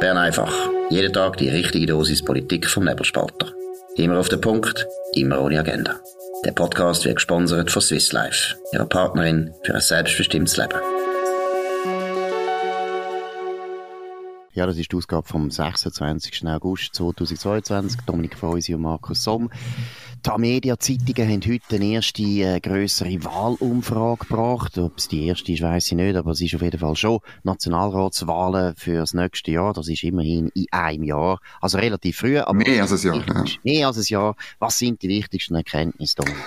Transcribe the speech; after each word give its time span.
Bern 0.00 0.16
einfach. 0.16 0.54
Jeden 0.90 1.12
Tag 1.12 1.38
die 1.38 1.48
richtige 1.48 1.86
Dosis 1.86 2.24
Politik 2.24 2.68
vom 2.68 2.84
Nebelspalter. 2.84 3.52
Immer 3.96 4.20
auf 4.20 4.28
den 4.28 4.40
Punkt, 4.40 4.86
immer 5.14 5.40
ohne 5.40 5.58
Agenda. 5.58 5.96
Der 6.44 6.52
Podcast 6.52 7.04
wird 7.04 7.16
gesponsert 7.16 7.72
von 7.72 7.82
Swiss 7.82 8.12
Life, 8.12 8.54
ihrer 8.72 8.86
Partnerin 8.86 9.52
für 9.64 9.74
ein 9.74 9.80
selbstbestimmtes 9.80 10.56
Leben. 10.56 10.78
Ja, 14.52 14.66
das 14.66 14.78
ist 14.78 14.92
die 14.92 14.96
Ausgabe 14.96 15.26
vom 15.26 15.50
26. 15.50 16.46
August 16.46 16.94
2022. 16.94 18.00
Dominik 18.06 18.36
Freusi 18.36 18.74
und 18.74 18.82
Markus 18.82 19.24
Somm. 19.24 19.50
Die 20.26 20.40
Media-Zeitungen 20.40 21.30
haben 21.30 21.42
heute 21.46 21.76
eine 21.76 21.84
erste 21.84 22.22
äh, 22.22 22.58
grössere 22.60 23.22
Wahlumfrage 23.24 24.26
gebracht. 24.26 24.76
Ob 24.78 24.98
es 24.98 25.06
die 25.06 25.26
erste 25.26 25.52
ist, 25.52 25.62
weiß 25.62 25.86
ich 25.86 25.92
nicht, 25.92 26.16
aber 26.16 26.32
es 26.32 26.40
ist 26.40 26.56
auf 26.56 26.62
jeden 26.62 26.80
Fall 26.80 26.96
schon 26.96 27.20
Nationalratswahlen 27.44 28.74
für 28.76 28.96
das 28.96 29.14
nächste 29.14 29.52
Jahr. 29.52 29.72
Das 29.74 29.86
ist 29.86 30.02
immerhin 30.02 30.50
in 30.54 30.66
einem 30.72 31.04
Jahr. 31.04 31.38
Also 31.60 31.78
relativ 31.78 32.16
früh. 32.16 32.38
Aber 32.38 32.52
mehr 32.52 32.82
als 32.82 32.92
ein 32.92 33.06
Jahr. 33.06 33.24
Ja. 33.26 33.44
Mehr 33.62 33.86
als 33.86 33.98
ein 33.98 34.04
Jahr. 34.08 34.34
Was 34.58 34.78
sind 34.78 35.02
die 35.02 35.08
wichtigsten 35.08 35.54
Erkenntnisse, 35.54 36.16
Dominik? 36.16 36.42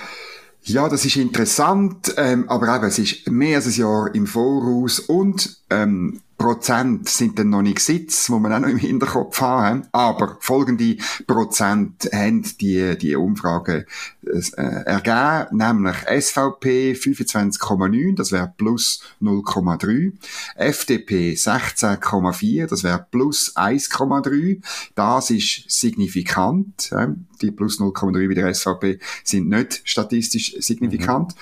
Ja, 0.64 0.88
das 0.88 1.04
ist 1.04 1.16
interessant, 1.16 2.14
ähm, 2.18 2.48
aber 2.48 2.76
eben, 2.76 2.84
es 2.84 2.98
ist 2.98 3.28
mehr 3.30 3.56
als 3.56 3.66
ein 3.66 3.80
Jahr 3.80 4.14
im 4.14 4.26
Voraus 4.26 5.00
und 5.00 5.56
ähm, 5.70 6.20
Prozent 6.42 7.08
sind 7.08 7.38
dann 7.38 7.50
noch 7.50 7.62
nicht 7.62 7.78
Sitz, 7.78 8.28
wo 8.28 8.40
man 8.40 8.52
auch 8.52 8.58
noch 8.58 8.68
im 8.68 8.76
Hinterkopf 8.76 9.40
haben. 9.40 9.86
Aber 9.92 10.38
folgende 10.40 10.96
Prozent 11.28 12.08
haben 12.12 12.42
die, 12.60 12.98
die 12.98 13.14
Umfrage 13.14 13.86
äh, 14.26 14.62
ergeben, 14.62 15.56
nämlich 15.56 15.96
SVP 15.98 16.94
25,9, 16.94 18.16
das 18.16 18.32
wäre 18.32 18.52
plus 18.56 19.02
0,3, 19.20 20.14
FDP 20.56 21.34
16,4, 21.34 22.66
das 22.66 22.82
wäre 22.82 23.06
plus 23.08 23.56
1,3. 23.56 24.60
Das 24.96 25.30
ist 25.30 25.70
signifikant. 25.70 26.90
Äh, 26.90 27.08
die 27.42 27.50
plus 27.50 27.80
0,3 27.80 28.28
wie 28.28 28.34
der 28.34 28.54
SVP 28.54 28.98
sind 29.24 29.48
nicht 29.48 29.82
statistisch 29.84 30.54
signifikant. 30.60 31.34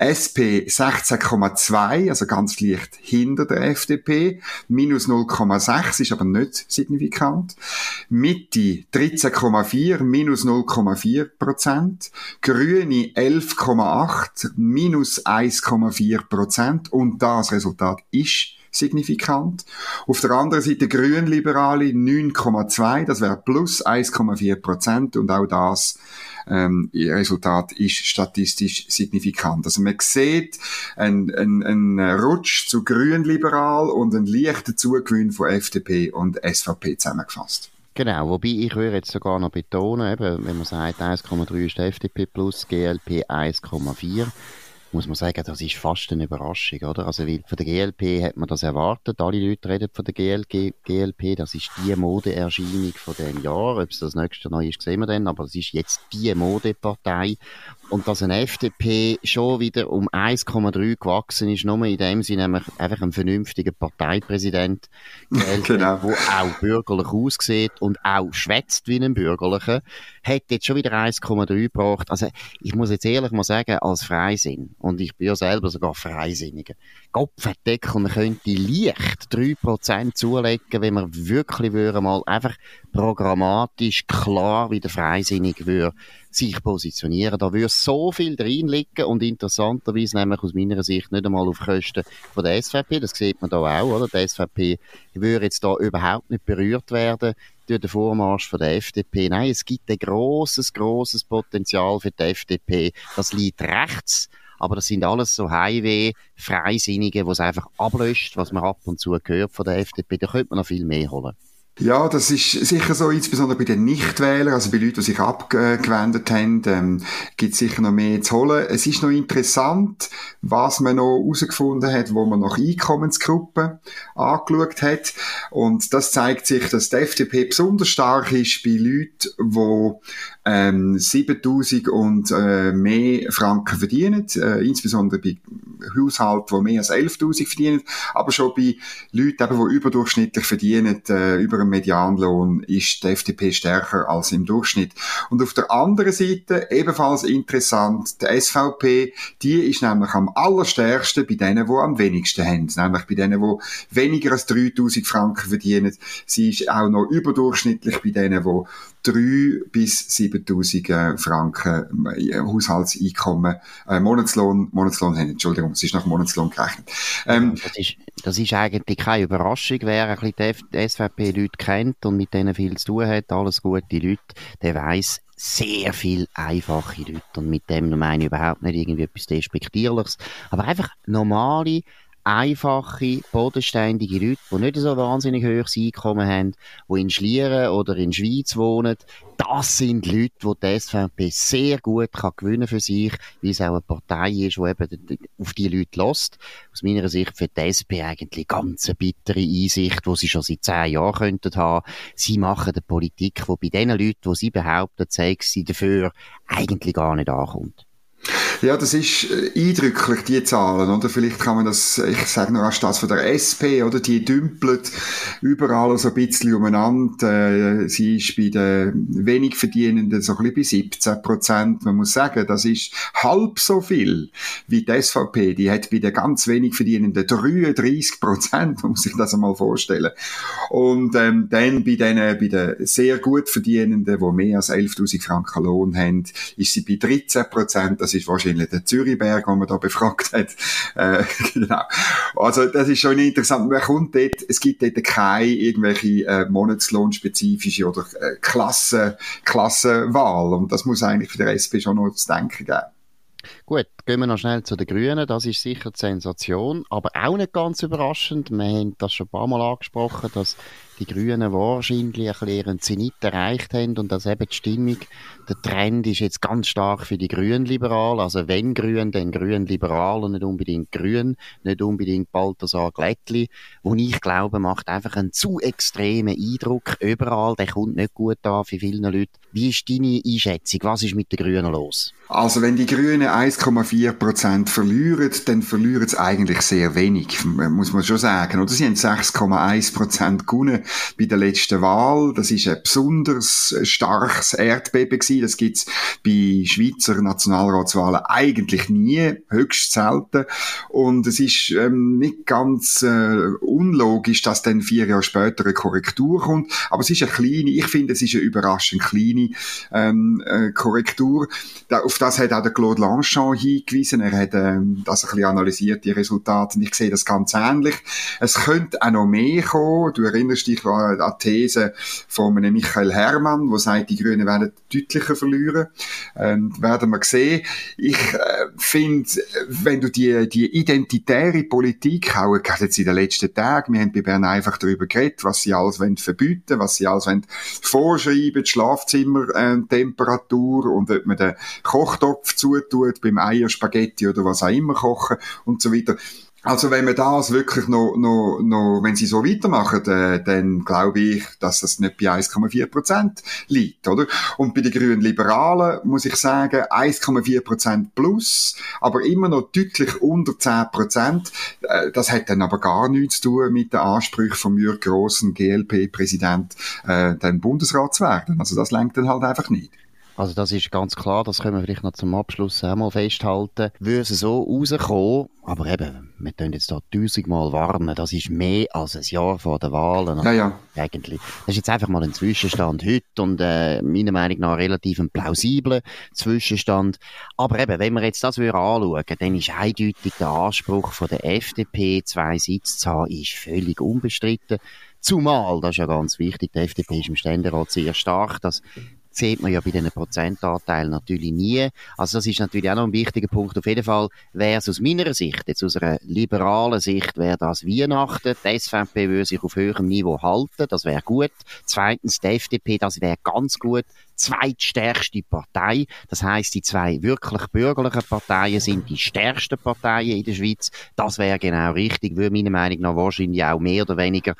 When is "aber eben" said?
375.62-376.32, 387.58-387.98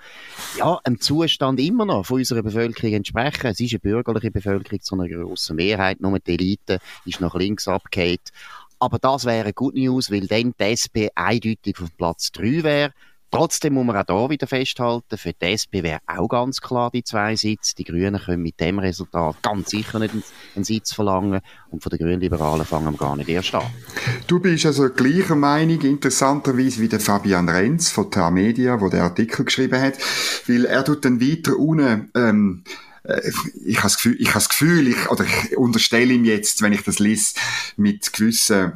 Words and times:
ja, 0.57 0.79
einem 0.85 1.01
Zustand 1.01 1.61
immer 1.61 1.85
noch 1.85 2.07
von 2.07 2.19
unserer 2.19 2.43
Bevölkerung 2.43 2.95
entsprechen. 2.95 3.47
Es 3.47 3.61
ist 3.61 3.73
eine 3.73 3.81
bürgerliche 3.81 4.31
Bevölkerung 4.31 4.81
zu 4.81 4.95
einer 4.95 5.09
grossen 5.09 5.57
Mehrheit, 5.57 6.01
nur 6.01 6.19
die 6.19 6.33
Elite 6.33 6.79
ist 7.05 7.21
nach 7.21 7.35
links 7.35 7.69
abgekehrt. 7.69 8.31
Aber 8.79 8.99
das 8.99 9.25
wäre 9.27 9.53
Good 9.53 9.77
News, 9.77 10.11
weil 10.11 10.27
dann 10.27 10.55
die 10.59 10.65
SP 10.75 11.07
eindeutig 11.15 11.81
auf 11.81 11.97
Platz 11.97 12.33
3 12.33 12.65
wäre. 12.65 12.93
Trotzdem 13.33 13.73
muss 13.73 13.87
man 13.87 13.97
auch 13.97 14.21
hier 14.21 14.31
wieder 14.31 14.47
festhalten, 14.47 15.17
für 15.17 15.33
die 15.33 15.47
SP 15.57 15.81
wäre 15.83 16.01
auch 16.07 16.29
ganz 16.29 16.61
klar 16.61 16.91
die 16.91 17.03
zwei 17.03 17.35
Sitze. 17.35 17.75
Die 17.75 17.85
Grünen 17.85 18.21
können 18.21 18.43
mit 18.43 18.61
dem 18.61 18.79
Resultat 18.79 19.43
ganz 19.43 19.71
sicher 19.71 19.99
nicht 19.99 20.15
einen 20.55 20.65
Sitz 20.65 20.93
verlangen 20.93 21.41
und 21.71 21.83
von 21.83 21.89
den 21.89 21.99
Grünliberalen 21.99 22.67
fangen 22.67 22.93
wir 22.93 22.99
gar 22.99 23.17
nicht 23.17 23.31
erst 23.31 23.55
an. 23.55 23.65
Du 24.27 24.39
bist 24.39 24.67
also 24.67 24.91
gleicher 24.91 25.35
Meinung, 25.35 25.81
interessanterweise 25.81 26.83
wie 26.83 26.89
der 26.89 27.01
Fabian 27.01 27.49
Renz 27.49 27.89
von 27.89 28.11
TH 28.11 28.31
Media, 28.31 28.77
der 28.77 28.91
den 28.91 29.01
Artikel 29.01 29.47
geschrieben 29.47 29.81
hat, 29.81 29.95
weil 30.47 30.67
er 30.67 30.85
tut 30.85 31.03
dann 31.07 31.19
weiter 31.19 31.57
unten, 31.57 32.11
ähm, 32.15 32.65
äh, 33.05 33.33
ich 33.65 33.79
habe 33.79 33.87
das 33.87 33.97
Gefühl, 33.97 34.17
ich, 34.19 34.29
habe 34.29 34.41
das 34.41 34.51
Gefühl 34.51 34.89
ich, 34.89 35.11
oder 35.11 35.25
ich 35.25 35.57
unterstelle 35.57 36.13
ihm 36.13 36.27
jetzt, 36.27 36.61
wenn 36.61 36.75
ich 36.75 36.83
das 36.83 36.99
lese, 36.99 37.33
mit 37.79 38.13
gewissen 38.13 38.75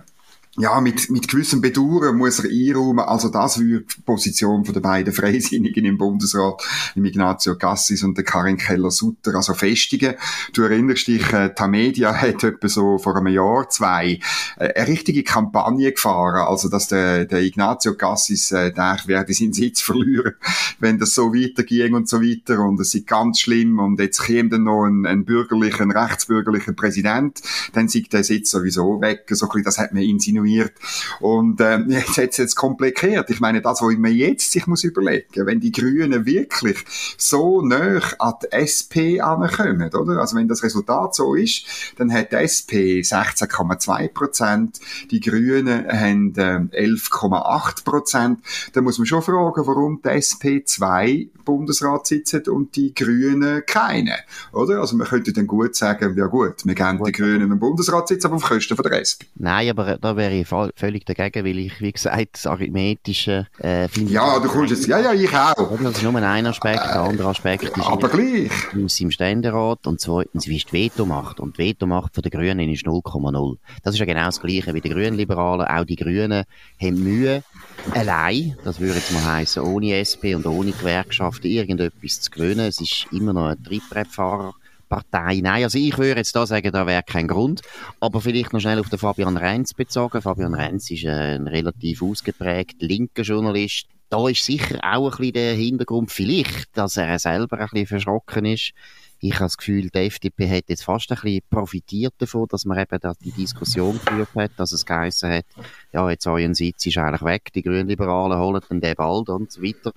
ja, 0.59 0.81
mit, 0.81 1.11
mit 1.11 1.29
gewissem 1.29 1.61
Bedauern 1.61 2.17
muss 2.17 2.39
er 2.39 2.51
einräumen, 2.51 3.05
also 3.05 3.29
das 3.29 3.59
würde 3.59 3.85
die 3.85 4.01
Position 4.03 4.65
von 4.65 4.73
den 4.73 4.83
beiden 4.83 5.13
Freisinnigen 5.13 5.85
im 5.85 5.99
Bundesrat, 5.99 6.63
dem 6.95 7.05
Ignazio 7.05 7.57
Cassis 7.57 8.03
und 8.03 8.17
der 8.17 8.25
Karin 8.25 8.57
Keller-Sutter, 8.57 9.35
also 9.35 9.53
festigen. 9.53 10.15
Du 10.55 10.63
erinnerst 10.63 11.09
dich, 11.09 11.31
äh, 11.33 11.55
Tamedia 11.55 12.15
hat 12.21 12.43
etwa 12.43 12.69
so 12.69 12.97
vor 12.97 13.17
einem 13.17 13.35
Jahr, 13.35 13.69
zwei, 13.69 14.19
äh, 14.57 14.73
eine 14.73 14.89
richtige 14.89 15.23
Kampagne 15.23 15.93
gefahren, 15.93 16.47
also 16.49 16.71
dass 16.71 16.89
der, 16.89 17.27
der 17.27 17.43
Ignazio 17.43 17.95
Cassis, 17.95 18.51
äh, 18.53 18.73
der 18.73 18.99
werde 19.05 19.35
seinen 19.35 19.53
Sitz 19.53 19.83
verlieren, 19.83 20.35
wenn 20.81 20.99
das 20.99 21.15
so 21.15 21.35
weiterging 21.35 21.95
und 21.95 22.09
so 22.09 22.23
weiter. 22.23 22.61
Und 22.61 22.81
es 22.81 22.95
ist 22.95 23.07
ganz 23.07 23.41
schlimm. 23.41 23.79
Und 23.79 24.01
jetzt 24.01 24.23
käme 24.23 24.49
dann 24.49 24.65
noch 24.65 24.85
ein, 24.87 25.05
ein 25.05 25.27
bürgerlicher, 25.27 25.83
ein 25.83 25.91
rechtsbürgerlicher 25.91 26.73
Präsident, 26.73 27.43
dann 27.75 27.89
sieht 27.89 28.13
der 28.15 28.25
Sitz 28.25 28.51
sowieso 28.51 29.03
weg, 29.03 29.27
so 29.29 29.47
ein 29.47 29.49
bisschen, 29.49 29.65
das 29.65 29.79
hat 29.79 29.93
man 29.93 30.03
insinuiert 30.03 30.46
kontinuiert. 30.47 30.73
Und 31.21 31.61
äh, 31.61 31.79
jetzt 31.89 32.17
hat 32.17 32.31
es 32.31 32.37
jetzt 32.37 32.55
kompliziert. 32.55 33.31
Ich 33.31 33.41
meine, 33.41 33.61
das, 33.61 33.83
was 33.83 33.97
man 33.97 34.13
jetzt 34.13 34.53
sich 34.53 34.67
muss 34.67 34.85
überlegen, 34.85 35.47
wenn 35.47 35.61
die 35.61 35.73
Grünen 35.73 36.27
wirklich 36.27 36.85
so 37.17 37.63
nah 37.63 38.01
an 38.19 38.35
die 38.43 38.53
SP 38.53 39.21
ankommen, 39.21 39.91
oder? 39.95 40.21
Also 40.21 40.37
wenn 40.37 40.49
das 40.49 40.63
Resultat 40.63 41.15
so 41.15 41.35
ist, 41.35 41.67
dann 41.97 42.13
hat 42.13 42.33
die 42.33 42.37
SP 42.37 43.01
16,2 43.01 44.09
Prozent, 44.09 44.81
die 45.11 45.21
Grünen 45.21 45.87
haben 45.89 46.35
äh, 46.37 46.87
11,8 46.87 47.85
Prozent. 47.85 48.41
Da 48.73 48.81
muss 48.81 48.99
man 48.99 49.07
schon 49.07 49.23
fragen, 49.23 49.67
warum 49.67 50.01
die 50.03 50.09
SP 50.09 50.65
zwei 50.65 51.29
Bundesratssitze 51.47 52.43
und 52.53 52.77
die 52.77 52.93
Grünen 52.93 53.63
keine, 53.67 54.17
oder? 54.53 54.81
Also 54.81 54.97
man 54.97 55.07
könnte 55.07 55.33
dann 55.33 55.47
gut 55.47 55.75
sagen, 55.75 56.15
ja 56.17 56.27
gut, 56.27 56.67
wir 56.67 56.75
geben 56.75 57.03
den 57.03 57.13
Grünen 57.13 57.43
einen 57.43 57.59
Bundesratssitz, 57.59 58.25
aber 58.27 58.37
auf 58.37 58.43
Kosten 58.43 58.77
von 58.77 58.83
der 58.83 59.01
SP. 59.01 59.25
Nein, 59.37 59.71
aber 59.71 59.97
da 59.97 60.17
wäre 60.17 60.35
ich 60.41 60.49
völlig 60.77 61.05
dagegen, 61.05 61.45
weil 61.45 61.59
ich, 61.59 61.81
wie 61.81 61.93
gesagt, 61.93 62.29
das 62.35 62.47
Arithmetische 62.47 63.47
äh, 63.59 63.89
finde 63.89 64.13
Ja, 64.13 64.39
du 64.39 64.49
kommst 64.49 64.71
jetzt, 64.71 64.87
ja, 64.87 65.01
ja, 65.01 65.13
ich 65.13 65.33
auch. 65.35 65.79
Das 65.83 65.97
ist 65.97 66.03
nur 66.03 66.15
ein 66.15 66.47
Aspekt, 66.47 66.85
der 66.85 67.01
andere 67.01 67.29
Aspekt 67.29 67.65
ist 67.65 67.79
aber 67.79 68.09
gleich. 68.09 68.51
im 68.73 69.11
Ständerat 69.11 69.87
und 69.87 70.01
zweitens, 70.01 70.47
wie 70.47 70.57
ist 70.57 70.73
die 70.73 70.85
Vetomacht? 70.85 71.41
Und 71.41 71.59
die 71.59 71.65
Vetomacht 71.65 72.15
von 72.15 72.23
den 72.23 72.31
Grünen 72.31 72.69
ist 72.71 72.87
0,0. 72.87 73.57
Das 73.83 73.95
ist 73.95 74.01
ja 74.01 74.07
genau 74.07 74.27
das 74.27 74.41
Gleiche 74.41 74.75
wie 74.75 74.81
die 74.81 74.91
Grünliberalen. 74.91 75.67
Auch 75.67 75.85
die 75.85 75.97
Grünen 75.97 76.45
haben 76.81 77.03
Mühe, 77.03 77.43
allein, 77.93 78.57
das 78.65 78.81
würde 78.81 78.95
jetzt 78.95 79.13
mal 79.13 79.25
heißen, 79.25 79.63
ohne 79.63 79.95
SP 80.01 80.35
und 80.35 80.47
ohne 80.47 80.73
Gewerkschaften 80.73 81.49
irgendetwas 81.49 82.21
zu 82.21 82.31
gewinnen. 82.31 82.67
Es 82.67 82.81
ist 82.81 83.07
immer 83.13 83.33
noch 83.33 83.47
ein 83.47 83.63
Trittbrettfahrer. 83.63 84.55
Partei. 84.89 85.41
Nein, 85.43 85.65
also 85.65 85.79
ich 85.79 85.97
würde 85.99 86.21
jetzt 86.21 86.35
da 86.37 86.47
sagen, 86.47 86.73
da 86.73 86.87
wäre 86.87 87.03
kein 87.03 87.29
Grund. 87.29 87.63
Aber 88.01 88.21
vielleicht 88.21 88.53
noch 88.53 88.61
schnell 88.61 88.79
auf 88.79 88.89
den 88.89 88.99
Fabian 88.99 89.37
Renz 89.37 89.75
bezogen. 89.75 90.23
Fabian 90.23 90.55
Renz 90.55 90.91
ist 90.91 91.05
ein 91.07 91.47
relativ 91.47 92.03
ausgeprägt 92.03 92.81
linker 92.81 93.23
Journalist. 93.23 93.87
Da 94.09 94.29
ist 94.29 94.45
sicher 94.45 94.79
auch 94.83 95.13
ein 95.13 95.19
bisschen 95.19 95.33
der 95.33 95.55
Hintergrund 95.55 96.13
vielleicht, 96.13 96.77
dass 96.77 96.97
er 96.97 97.19
selber 97.19 97.59
ein 97.59 97.69
bisschen 97.73 97.87
verschrocken 97.87 98.45
ist 98.45 98.73
ich 99.21 99.35
habe 99.35 99.45
das 99.45 99.57
Gefühl, 99.57 99.89
die 99.89 99.99
FDP 99.99 100.49
hat 100.49 100.65
jetzt 100.69 100.85
fast 100.85 101.11
ein 101.11 101.19
bisschen 101.21 101.41
profitiert 101.51 102.15
davon, 102.19 102.47
dass 102.49 102.65
man 102.65 102.79
eben 102.79 102.99
da 103.01 103.15
die 103.15 103.33
Diskussion 103.33 103.99
geführt 104.05 104.29
hat, 104.35 104.53
dass 104.57 104.73
es 104.73 104.85
geheißen 104.85 105.31
hat, 105.31 105.47
ja, 105.93 106.09
jetzt 106.11 106.27
euer 106.27 106.55
Sitz 106.55 106.87
ist 106.87 106.99
eigentlich 106.99 107.23
weg, 107.23 107.53
die 107.55 107.63
Grünliberalen 107.63 108.39
holen 108.39 108.61
dann 108.69 108.81
den 108.81 108.95
bald 108.95 109.29
und 109.29 109.51
so 109.51 109.63
weiter. 109.63 109.93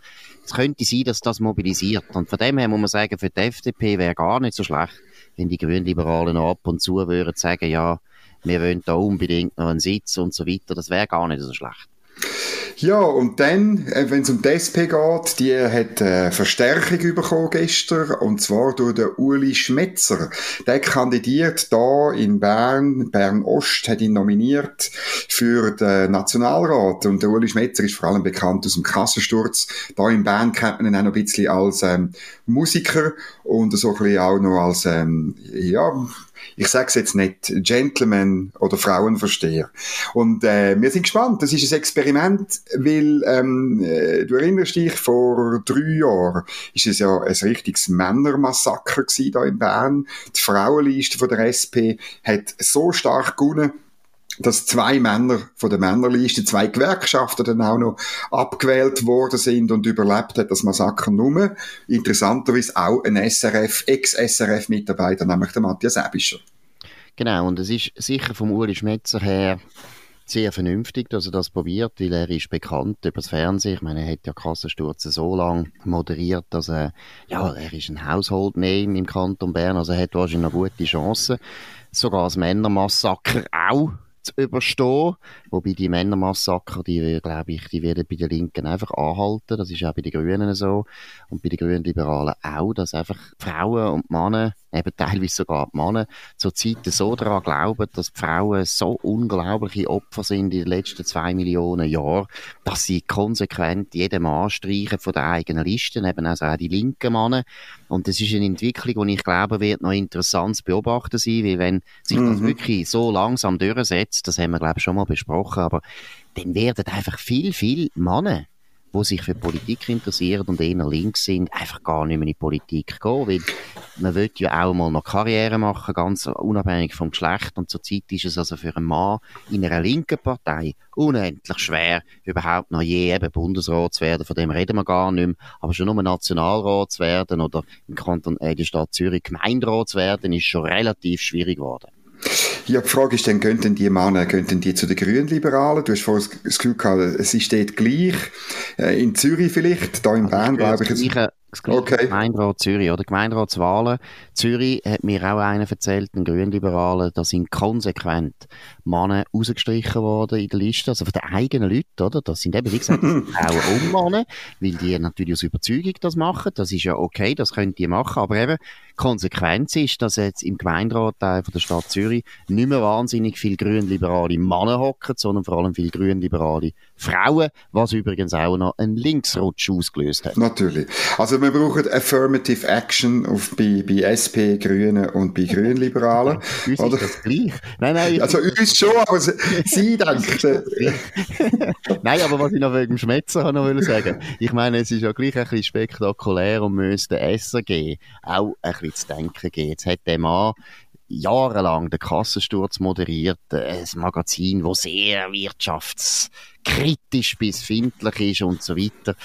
Es 0.45 0.53
könnte 0.53 0.83
sein, 0.85 1.03
dass 1.03 1.19
das 1.19 1.39
mobilisiert. 1.39 2.05
Und 2.13 2.29
von 2.29 2.39
dem 2.39 2.57
her 2.57 2.67
muss 2.67 2.79
man 2.79 2.87
sagen, 2.87 3.17
für 3.17 3.29
die 3.29 3.41
FDP 3.41 3.97
wäre 3.97 4.15
gar 4.15 4.39
nicht 4.39 4.55
so 4.55 4.63
schlecht, 4.63 4.93
wenn 5.35 5.49
die 5.49 5.57
Grünliberalen 5.57 6.35
noch 6.35 6.51
ab 6.51 6.59
und 6.63 6.81
zu 6.81 6.95
würden 6.95 7.33
sagen, 7.35 7.69
ja, 7.69 7.99
wir 8.43 8.61
wollen 8.61 8.81
da 8.85 8.93
unbedingt 8.93 9.57
noch 9.57 9.67
einen 9.67 9.79
Sitz 9.79 10.17
und 10.17 10.33
so 10.33 10.47
weiter. 10.47 10.75
Das 10.75 10.89
wäre 10.89 11.07
gar 11.07 11.27
nicht 11.27 11.41
so 11.41 11.53
schlecht. 11.53 11.89
Ja, 12.81 13.01
und 13.01 13.41
dann, 13.41 13.87
äh, 13.87 14.09
wenn 14.09 14.21
es 14.21 14.29
um 14.29 14.41
die 14.41 14.47
SP 14.55 14.87
geht, 14.87 15.39
die 15.39 15.53
hat 15.53 15.99
äh, 15.99 16.31
Verstärkung 16.31 17.13
bekommen 17.13 17.49
gestern, 17.51 18.11
und 18.11 18.39
zwar 18.39 18.73
durch 18.73 18.95
den 18.95 19.09
Uli 19.17 19.53
Schmetzer. 19.53 20.29
Der 20.65 20.79
kandidiert 20.79 21.73
da 21.73 22.13
in 22.13 22.39
Bern, 22.39 23.11
Bern-Ost, 23.11 23.89
hat 23.89 23.99
ihn 23.99 24.13
nominiert 24.13 24.91
für 25.27 25.71
den 25.71 26.11
Nationalrat. 26.11 27.05
Und 27.05 27.21
der 27.21 27.29
Uli 27.31 27.49
Schmetzer 27.49 27.83
ist 27.83 27.95
vor 27.95 28.07
allem 28.07 28.23
bekannt 28.23 28.65
aus 28.65 28.75
dem 28.75 28.83
Kassensturz. 28.83 29.67
Da 29.97 30.09
in 30.09 30.23
Bern 30.23 30.53
kennt 30.53 30.79
man 30.79 30.87
ihn 30.87 30.95
auch 30.95 31.03
noch 31.03 31.13
ein 31.13 31.21
bisschen 31.25 31.49
als 31.49 31.83
ähm, 31.83 32.13
Musiker 32.45 33.11
und 33.43 33.77
so 33.77 33.89
ein 33.89 33.97
bisschen 33.97 34.19
auch 34.19 34.39
noch 34.39 34.57
als, 34.57 34.85
ähm, 34.85 35.35
ja, 35.51 35.91
ich 36.55 36.67
sage 36.67 36.87
es 36.87 36.95
jetzt 36.95 37.15
nicht, 37.15 37.51
Gentleman 37.63 38.51
oder 38.59 38.77
Frauenversteher. 38.77 39.69
Und 40.13 40.43
äh, 40.43 40.79
wir 40.79 40.91
sind 40.91 41.03
gespannt. 41.03 41.41
Das 41.41 41.53
ist 41.53 41.71
ein 41.71 41.77
Experiment, 41.77 42.61
weil 42.75 43.23
ähm, 43.25 43.83
äh, 43.83 44.25
du 44.25 44.35
erinnerst 44.35 44.75
dich, 44.75 44.93
vor 44.93 45.61
drei 45.65 45.97
Jahren 45.99 46.43
ist 46.73 46.87
es 46.87 46.99
ja 46.99 47.19
ein 47.21 47.33
richtiges 47.33 47.87
Männermassaker 47.87 49.03
gewesen, 49.03 49.31
da 49.31 49.45
in 49.45 49.57
Bern. 49.57 50.07
Die 50.35 50.41
Frauenliste 50.41 51.17
von 51.17 51.29
der 51.29 51.39
SP 51.47 51.97
hat 52.23 52.55
so 52.59 52.91
stark 52.91 53.37
gewonnen, 53.37 53.71
dass 54.39 54.65
zwei 54.65 54.99
Männer 54.99 55.39
von 55.55 55.69
der 55.69 55.79
Männerliste, 55.79 56.43
zwei 56.45 56.67
Gewerkschaften 56.67 57.45
dann 57.45 57.61
auch 57.61 57.77
noch 57.77 57.97
abgewählt 58.31 59.05
worden 59.05 59.37
sind 59.37 59.71
und 59.71 59.85
überlebt 59.85 60.37
hat 60.37 60.49
das 60.49 60.63
Massaker 60.63 61.11
nur. 61.11 61.55
Interessanterweise 61.87 62.75
auch 62.75 63.03
ein 63.03 63.17
SRF, 63.17 63.83
Ex-SRF-Mitarbeiter, 63.87 65.25
nämlich 65.25 65.51
der 65.51 65.61
Matthias 65.61 65.97
Ebischer. 65.97 66.39
Genau, 67.15 67.47
und 67.47 67.59
es 67.59 67.69
ist 67.69 67.91
sicher 67.97 68.33
vom 68.33 68.51
Uli 68.51 68.75
Schmetzer 68.75 69.19
her 69.19 69.59
sehr 70.25 70.51
vernünftig, 70.51 71.09
dass 71.09 71.25
er 71.25 71.31
das 71.31 71.49
probiert, 71.49 71.93
weil 71.99 72.13
er 72.13 72.29
ist 72.29 72.49
bekannt 72.49 72.99
über 73.03 73.15
das 73.15 73.29
Fernsehen. 73.29 73.73
Ich 73.73 73.81
meine, 73.81 74.05
er 74.05 74.11
hat 74.11 74.25
ja 74.25 74.33
Kassensturze 74.33 75.11
so 75.11 75.35
lange 75.35 75.71
moderiert, 75.83 76.45
dass 76.51 76.69
er, 76.69 76.93
ja, 77.27 77.51
er 77.51 77.73
ist 77.73 77.89
ein 77.89 78.07
Household 78.07 78.55
Name 78.55 78.97
im 78.97 79.05
Kanton 79.05 79.53
Bern, 79.53 79.75
also 79.75 79.91
er 79.91 80.03
hat 80.03 80.13
wahrscheinlich 80.13 80.51
eine 80.51 80.61
gute 80.61 80.83
Chance. 80.83 81.39
Sogar 81.91 82.25
das 82.25 82.37
Männermassaker 82.37 83.45
auch 83.51 83.91
zu 84.21 84.33
überstehen. 84.37 85.15
Wobei 85.49 85.73
die 85.73 85.89
Männermassaker, 85.89 86.83
die, 86.83 87.19
glaube 87.21 87.53
ich, 87.53 87.67
die 87.69 87.81
werden 87.81 88.05
bei 88.09 88.15
den 88.15 88.29
Linken 88.29 88.67
einfach 88.67 88.91
anhalten. 88.91 89.57
Das 89.57 89.69
ist 89.69 89.83
auch 89.83 89.93
bei 89.93 90.01
den 90.01 90.11
Grünen 90.11 90.53
so. 90.55 90.85
Und 91.29 91.41
bei 91.41 91.49
den 91.49 91.57
Grünen 91.57 91.83
Liberalen 91.83 92.35
auch, 92.41 92.73
dass 92.73 92.93
einfach 92.93 93.19
Frauen 93.39 93.93
und 93.93 94.11
Männer 94.11 94.53
eben 94.71 94.91
teilweise 94.95 95.35
sogar 95.35 95.69
die 95.73 95.77
Männer, 95.77 96.07
zur 96.37 96.53
Zeit 96.53 96.85
so 96.85 97.15
daran 97.15 97.43
glauben, 97.43 97.87
dass 97.93 98.11
die 98.11 98.19
Frauen 98.19 98.65
so 98.65 98.91
unglaubliche 99.01 99.89
Opfer 99.89 100.23
sind 100.23 100.53
in 100.53 100.61
den 100.61 100.67
letzten 100.67 101.05
zwei 101.05 101.33
Millionen 101.33 101.89
Jahren, 101.89 102.27
dass 102.63 102.83
sie 102.83 103.01
konsequent 103.01 103.95
jeden 103.95 104.23
Mann 104.23 104.49
streichen 104.49 104.99
von 104.99 105.13
der 105.13 105.29
eigenen 105.29 105.65
Liste, 105.65 105.99
eben 105.99 106.25
also 106.25 106.45
auch 106.45 106.57
die 106.57 106.67
linken 106.67 107.13
Männer. 107.13 107.43
Und 107.87 108.07
das 108.07 108.19
ist 108.19 108.33
eine 108.33 108.45
Entwicklung, 108.45 109.07
die 109.07 109.15
ich 109.15 109.23
glaube, 109.23 109.59
wird 109.59 109.81
noch 109.81 109.91
interessant 109.91 110.57
zu 110.57 110.63
beobachten 110.63 111.17
sein, 111.17 111.43
weil 111.43 111.59
wenn 111.59 111.81
sich 112.03 112.17
mhm. 112.17 112.31
das 112.31 112.41
wirklich 112.41 112.89
so 112.89 113.11
langsam 113.11 113.57
durchsetzt, 113.57 114.27
das 114.27 114.37
haben 114.37 114.51
wir, 114.51 114.59
glaube 114.59 114.75
ich, 114.77 114.83
schon 114.83 114.95
mal 114.95 115.05
besprochen, 115.05 115.63
aber 115.63 115.81
dann 116.35 116.53
werden 116.53 116.85
einfach 116.87 117.17
viel, 117.17 117.53
viel 117.53 117.89
Männer 117.95 118.45
die 118.93 119.03
sich 119.03 119.21
für 119.21 119.35
Politik 119.35 119.87
interessieren 119.89 120.47
und 120.47 120.59
eher 120.59 120.87
links 120.87 121.25
sind, 121.25 121.53
einfach 121.53 121.83
gar 121.83 122.05
nicht 122.05 122.17
mehr 122.17 122.27
in 122.27 122.33
die 122.33 122.39
Politik 122.39 122.99
gehen, 122.99 123.27
weil 123.27 123.39
man 123.97 124.15
will 124.15 124.31
ja 124.37 124.63
auch 124.65 124.73
mal 124.73 124.91
noch 124.91 125.03
Karriere 125.03 125.57
machen, 125.57 125.93
ganz 125.93 126.27
unabhängig 126.27 126.95
vom 126.95 127.11
Geschlecht. 127.11 127.57
Und 127.57 127.69
zurzeit 127.69 128.03
ist 128.09 128.25
es 128.25 128.37
also 128.37 128.55
für 128.55 128.75
einen 128.75 128.85
Mann 128.85 129.19
in 129.51 129.65
einer 129.65 129.81
linken 129.81 130.17
Partei 130.17 130.75
unendlich 130.95 131.59
schwer, 131.59 132.01
überhaupt 132.23 132.71
noch 132.71 132.81
je 132.81 133.13
eben 133.13 133.31
Bundesrat 133.31 133.93
zu 133.93 134.01
werden, 134.01 134.25
von 134.25 134.35
dem 134.35 134.51
reden 134.51 134.75
wir 134.75 134.83
gar 134.83 135.11
nicht 135.11 135.27
mehr, 135.27 135.35
aber 135.59 135.73
schon 135.73 135.85
nur 135.85 136.01
Nationalrat 136.01 136.91
zu 136.91 136.99
werden 136.99 137.41
oder 137.41 137.63
im 137.87 137.95
Kanton, 137.95 138.37
äh, 138.37 138.55
der 138.55 138.63
Stadt 138.63 138.93
Zürich 138.93 139.23
Gemeinderat 139.23 139.89
zu 139.89 139.97
werden, 139.97 140.33
ist 140.33 140.43
schon 140.43 140.65
relativ 140.65 141.21
schwierig 141.21 141.57
geworden. 141.57 141.89
Ja, 142.69 142.81
die 142.81 142.87
Frage 142.87 143.15
ist 143.15 143.27
dann, 143.27 143.39
könnten 143.39 143.73
die 143.73 143.89
Männer, 143.89 144.27
könnten 144.27 144.61
die 144.61 144.75
zu 144.75 144.85
den 144.85 144.95
Grünliberalen? 144.95 145.83
Du 145.83 145.91
hast 145.91 146.01
vorhin 146.01 146.29
das 146.43 146.59
Gefühl 146.59 146.75
gehabt, 146.75 147.01
es 147.19 147.33
ist 147.33 147.51
dort 147.51 147.75
gleich. 147.75 148.13
Äh, 148.77 149.01
in 149.01 149.15
Zürich 149.15 149.51
vielleicht, 149.51 150.05
da 150.05 150.15
in 150.15 150.25
also 150.25 150.37
Bern, 150.37 150.57
glaube 150.57 150.83
ich. 150.83 150.89
Jetzt 150.89 151.38
das 151.51 151.63
gleiche 151.63 151.79
okay. 151.79 152.05
Gemeinderat 152.05 152.59
Zürich, 152.59 152.91
oder? 152.91 153.03
Gemeinderatswahlen. 153.03 153.97
Zürich 154.33 154.81
hat 154.85 155.03
mir 155.03 155.21
auch 155.23 155.39
einer 155.39 155.69
erzählt, 155.69 156.13
ein 156.15 156.23
Grünliberalen, 156.23 157.11
da 157.13 157.23
sind 157.23 157.51
konsequent 157.51 158.47
Männer 158.83 159.23
rausgestrichen 159.33 160.01
worden 160.01 160.39
in 160.39 160.47
der 160.47 160.59
Liste, 160.59 160.91
also 160.91 161.05
von 161.05 161.11
den 161.11 161.23
eigenen 161.23 161.69
Leuten, 161.69 162.03
oder? 162.03 162.21
Das 162.21 162.41
sind 162.41 162.55
eben, 162.55 162.71
wie 162.71 162.77
gesagt, 162.77 163.03
auch 163.03 164.03
Männer, 164.03 164.25
weil 164.59 164.71
die 164.71 164.97
natürlich 164.99 165.33
aus 165.33 165.43
Überzeugung 165.43 165.93
das 165.99 166.15
machen. 166.15 166.51
Das 166.55 166.71
ist 166.71 166.83
ja 166.83 166.95
okay, 166.95 167.35
das 167.35 167.53
können 167.53 167.75
die 167.75 167.87
machen, 167.87 168.21
aber 168.21 168.37
eben, 168.37 168.57
Konsequenz 168.99 169.77
ist, 169.77 170.01
dass 170.01 170.17
jetzt 170.17 170.43
im 170.43 170.57
Gemeinderat 170.57 171.15
von 171.19 171.53
der 171.53 171.59
Stadt 171.59 171.89
Zürich 171.89 172.25
nicht 172.49 172.67
mehr 172.67 172.81
wahnsinnig 172.81 173.37
viel 173.39 173.55
grünliberale 173.55 174.37
Männer 174.37 174.77
hocken, 174.79 175.15
sondern 175.17 175.45
vor 175.45 175.57
allem 175.57 175.73
viel 175.73 175.89
grünliberale 175.89 176.71
Frauen, 176.97 177.49
was 177.71 177.93
übrigens 177.93 178.33
auch 178.33 178.57
noch 178.57 178.77
einen 178.77 178.97
Linksrutsch 178.97 179.69
ausgelöst 179.69 180.25
hat. 180.25 180.35
Natürlich. 180.35 180.87
Also 181.17 181.38
wir 181.41 181.51
brauchen 181.51 181.87
Affirmative 181.91 182.67
Action 182.67 183.25
auf, 183.25 183.55
bei, 183.55 183.83
bei 183.87 184.01
SP, 184.03 184.57
Grünen 184.57 185.09
und 185.09 185.33
bei 185.33 185.43
Grünliberalen. 185.43 186.39
uns 186.67 186.79
oder? 186.79 186.95
ist 186.95 187.03
das 187.03 187.21
gleich. 187.21 187.53
Nein, 187.79 187.95
nein. 187.95 188.21
Also 188.21 188.39
uns 188.39 188.77
schon, 188.77 188.95
aber 188.95 189.19
Sie 189.19 189.37
denken. 189.97 190.63
nein, 192.03 192.21
aber 192.21 192.39
was 192.39 192.53
ich 192.53 192.59
noch 192.59 192.73
wegen 192.73 192.93
dem 192.93 192.97
Schmetzer 192.97 193.51
noch 193.51 193.69
sagen 193.81 194.21
ich 194.39 194.53
meine, 194.53 194.79
es 194.79 194.91
ist 194.91 195.01
ja 195.01 195.11
gleich 195.11 195.35
ein 195.35 195.43
bisschen 195.43 195.63
spektakulär 195.63 196.63
und 196.63 196.73
müsste 196.73 197.19
Essen 197.19 197.63
geben, 197.63 197.99
auch 198.23 198.55
ein 198.61 198.73
bisschen 198.73 198.95
zu 198.95 199.07
denken 199.07 199.51
geben. 199.51 199.69
Jetzt 199.69 199.85
hat 199.85 199.99
der 200.05 200.19
Mann 200.19 200.53
jahrelang 201.09 201.89
den 201.89 201.99
Kassensturz 201.99 202.79
moderiert, 202.79 203.39
ein 203.49 203.85
Magazin, 203.95 204.63
wo 204.63 204.75
sehr 204.75 205.31
wirtschaftskritisch 205.31 207.35
bis 207.37 207.63
findlich 207.63 208.19
ist 208.19 208.43
und 208.43 208.61
so 208.61 208.77
weiter. 208.77 209.15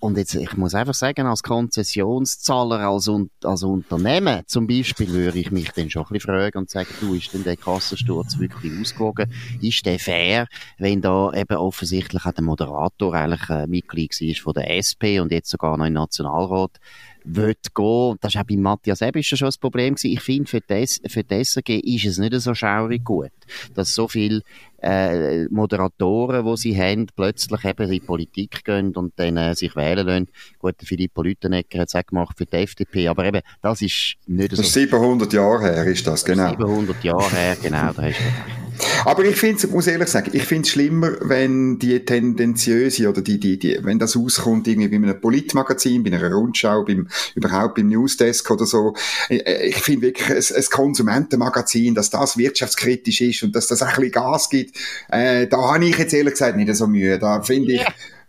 Und 0.00 0.18
jetzt, 0.18 0.34
ich 0.34 0.56
muss 0.56 0.74
einfach 0.74 0.94
sagen, 0.94 1.26
als 1.26 1.42
Konzessionszahler, 1.42 2.80
als, 2.80 3.10
als 3.42 3.62
Unternehmen 3.62 4.42
zum 4.46 4.66
Beispiel, 4.66 5.08
würde 5.08 5.38
ich 5.38 5.50
mich 5.50 5.70
dann 5.72 5.90
schon 5.90 6.02
ein 6.02 6.08
bisschen 6.12 6.34
fragen 6.34 6.58
und 6.58 6.70
sagen, 6.70 6.88
du, 7.00 7.14
ist 7.14 7.32
denn 7.32 7.44
der 7.44 7.56
Kassensturz 7.56 8.38
wirklich 8.38 8.72
ausgewogen? 8.80 9.32
Ist 9.60 9.86
der 9.86 9.98
fair, 9.98 10.46
wenn 10.78 11.00
da 11.00 11.32
eben 11.32 11.56
offensichtlich 11.56 12.24
auch 12.24 12.32
der 12.32 12.44
Moderator 12.44 13.14
eigentlich 13.14 13.48
äh, 13.48 13.66
Mitglied 13.66 14.12
war 14.12 14.42
von 14.42 14.52
der 14.54 14.76
SP 14.76 15.20
und 15.20 15.32
jetzt 15.32 15.50
sogar 15.50 15.76
noch 15.76 15.86
im 15.86 15.94
Nationalrat? 15.94 16.78
will 17.24 17.54
gehen. 17.74 18.16
Das 18.20 18.34
war 18.34 18.42
auch 18.42 18.46
bei 18.46 18.56
Matthias 18.56 19.00
Ebischer 19.00 19.36
schon 19.36 19.46
das 19.46 19.58
Problem. 19.58 19.96
Ich 20.02 20.20
finde, 20.20 20.48
für 20.48 20.60
das, 20.60 21.00
für 21.06 21.24
das 21.24 21.52
SRG 21.52 21.80
ist 21.80 22.04
es 22.04 22.18
nicht 22.18 22.38
so 22.40 22.54
schaurig 22.54 23.04
gut, 23.04 23.32
dass 23.74 23.94
so 23.94 24.08
viele 24.08 24.42
äh, 24.84 25.46
Moderatoren, 25.50 26.44
die 26.44 26.56
sie 26.56 26.78
haben, 26.78 27.06
plötzlich 27.14 27.64
eben 27.64 27.84
in 27.84 27.90
die 27.90 28.00
Politik 28.00 28.64
gehen 28.64 28.94
und 28.94 29.14
dann 29.16 29.36
äh, 29.36 29.54
sich 29.54 29.74
wählen 29.76 30.06
lassen. 30.06 30.28
Gut, 30.58 30.76
Philipp 30.84 31.16
Lütenegger 31.16 31.80
hat 31.80 31.88
es 31.88 31.94
auch 31.94 32.04
gemacht 32.04 32.36
für 32.36 32.46
die 32.46 32.56
FDP, 32.56 33.08
aber 33.08 33.24
eben, 33.24 33.40
das 33.62 33.80
ist 33.80 34.16
nicht 34.26 34.52
das 34.52 34.58
so. 34.58 34.62
Das 34.62 34.68
ist 34.68 34.74
700 34.74 35.32
Jahre 35.32 35.62
her, 35.62 35.84
ist 35.86 36.06
das, 36.06 36.24
genau. 36.24 36.50
700 36.50 37.02
Jahre 37.02 37.30
her, 37.30 37.56
genau, 37.62 37.92
da 37.92 38.02
hast 38.02 38.18
du. 38.18 38.64
Aber 39.04 39.24
ich 39.24 39.36
finde 39.36 39.66
muss 39.68 39.86
ehrlich 39.86 40.08
sagen, 40.08 40.30
ich 40.32 40.42
finde 40.44 40.62
es 40.62 40.70
schlimmer, 40.70 41.12
wenn 41.20 41.78
die 41.78 42.04
tendenziöse 42.04 43.08
oder 43.08 43.22
die, 43.22 43.38
die, 43.38 43.58
die, 43.58 43.78
wenn 43.82 43.98
das 43.98 44.16
auskommt 44.16 44.66
irgendwie 44.66 44.98
bei 44.98 45.08
einem 45.08 45.20
Politmagazin, 45.20 46.02
bei 46.02 46.12
einer 46.12 46.32
Rundschau, 46.32 46.84
beim, 46.84 47.08
überhaupt 47.34 47.76
beim 47.76 47.88
Newsdesk 47.88 48.50
oder 48.50 48.66
so. 48.66 48.94
Ich, 49.28 49.46
ich 49.46 49.76
finde 49.76 50.06
wirklich, 50.06 50.28
ein, 50.28 50.56
ein 50.56 50.64
Konsumentenmagazin, 50.70 51.94
dass 51.94 52.10
das 52.10 52.36
wirtschaftskritisch 52.36 53.20
ist 53.20 53.42
und 53.42 53.54
dass 53.54 53.68
das 53.68 53.82
ein 53.82 53.94
bisschen 53.94 54.10
Gas 54.10 54.48
gibt, 54.48 54.73
äh, 55.10 55.46
da 55.46 55.74
habe 55.74 55.84
ich 55.84 55.98
jetzt 55.98 56.14
ehrlich 56.14 56.34
gesagt 56.34 56.56
nicht 56.56 56.74
so 56.74 56.86
Mühe. 56.86 57.18
Da 57.18 57.42
finde 57.42 57.72
ich, 57.72 57.86